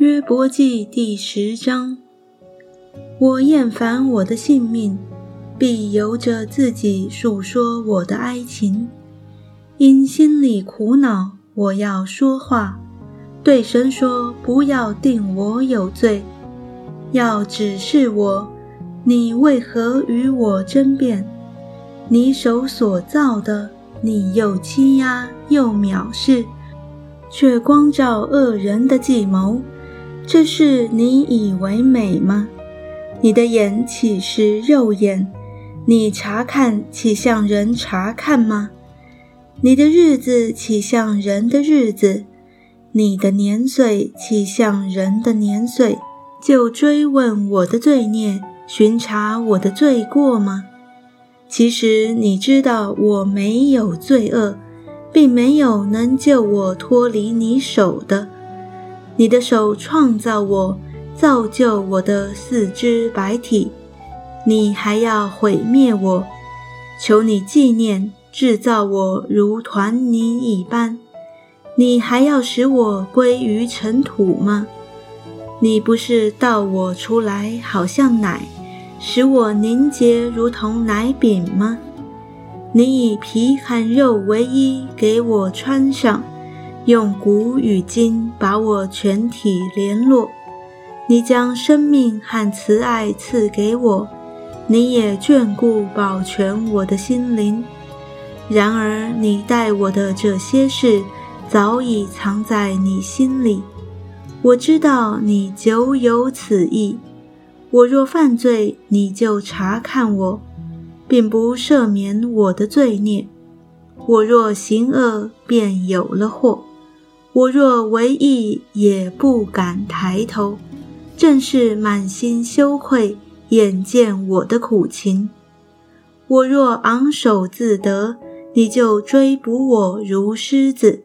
[0.00, 1.98] 约伯记第十章。
[3.18, 4.98] 我厌烦我的性命，
[5.58, 8.88] 必由着自己诉说我的哀情。
[9.76, 12.80] 因心里苦恼，我要说话，
[13.44, 16.22] 对神说：不要定我有罪，
[17.12, 18.50] 要指示我，
[19.04, 21.28] 你为何与我争辩？
[22.08, 23.68] 你手所造的，
[24.00, 26.42] 你又欺压又藐视，
[27.30, 29.60] 却光照恶人的计谋。
[30.32, 32.46] 这是你以为美吗？
[33.20, 35.26] 你的眼岂是肉眼？
[35.86, 38.70] 你查看岂像人查看吗？
[39.60, 42.26] 你的日子岂像人的日子？
[42.92, 45.98] 你的年岁岂像人的年岁？
[46.40, 50.62] 就追问我的罪孽，巡查我的罪过吗？
[51.48, 54.56] 其实你知道我没有罪恶，
[55.12, 58.28] 并没有能救我脱离你手的。
[59.20, 60.78] 你的手创造我，
[61.14, 63.70] 造就我的四肢百体，
[64.46, 66.26] 你还要毁灭我？
[66.98, 70.98] 求你纪念制造我如团泥一般，
[71.76, 74.66] 你还要使我归于尘土吗？
[75.60, 78.48] 你不是倒我出来，好像奶，
[78.98, 81.76] 使我凝结如同奶饼吗？
[82.72, 86.22] 你以皮和肉为衣，给我穿上。
[86.86, 90.30] 用古与今把我全体联络，
[91.08, 94.08] 你将生命和慈爱赐给我，
[94.66, 97.62] 你也眷顾保全我的心灵。
[98.48, 101.02] 然而你待我的这些事
[101.48, 103.62] 早已藏在你心里，
[104.42, 106.98] 我知道你久有此意。
[107.70, 110.40] 我若犯罪，你就查看我，
[111.06, 113.26] 并不赦免我的罪孽；
[114.06, 116.64] 我若行恶，便有了祸。
[117.32, 120.58] 我若为义，也不敢抬头，
[121.16, 123.16] 正是满心羞愧，
[123.50, 125.30] 眼见我的苦情。
[126.26, 128.16] 我若昂首自得，
[128.54, 131.04] 你就追捕我如狮子，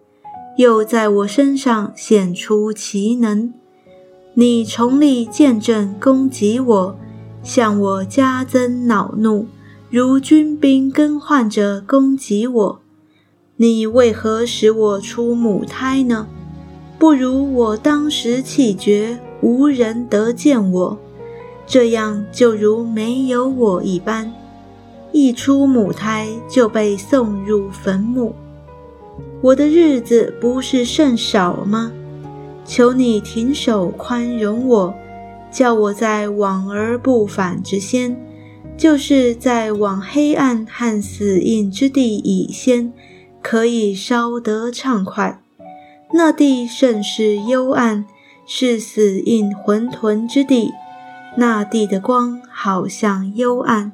[0.57, 3.53] 又在我身上显出奇能。
[4.33, 6.97] 你从力见证攻击我，
[7.43, 9.45] 向我加增恼怒，
[9.91, 12.81] 如军兵更换着攻击我。
[13.57, 16.27] 你为何使我出母胎呢？
[16.99, 20.97] 不如我当时气绝，无人得见我，
[21.65, 24.33] 这样就如没有我一般。
[25.13, 28.35] 一出母胎就被送入坟墓。
[29.41, 31.93] 我的日子不是甚少吗？
[32.65, 34.93] 求你停手宽容我，
[35.49, 38.17] 叫我在往而不返之先，
[38.75, 42.91] 就是在往黑暗和死印之地以先。
[43.47, 45.39] 可以烧得畅快。
[46.13, 48.05] 那地甚是幽暗，
[48.47, 50.71] 是死印混沌之地。
[51.37, 53.91] 那地的光好像幽暗。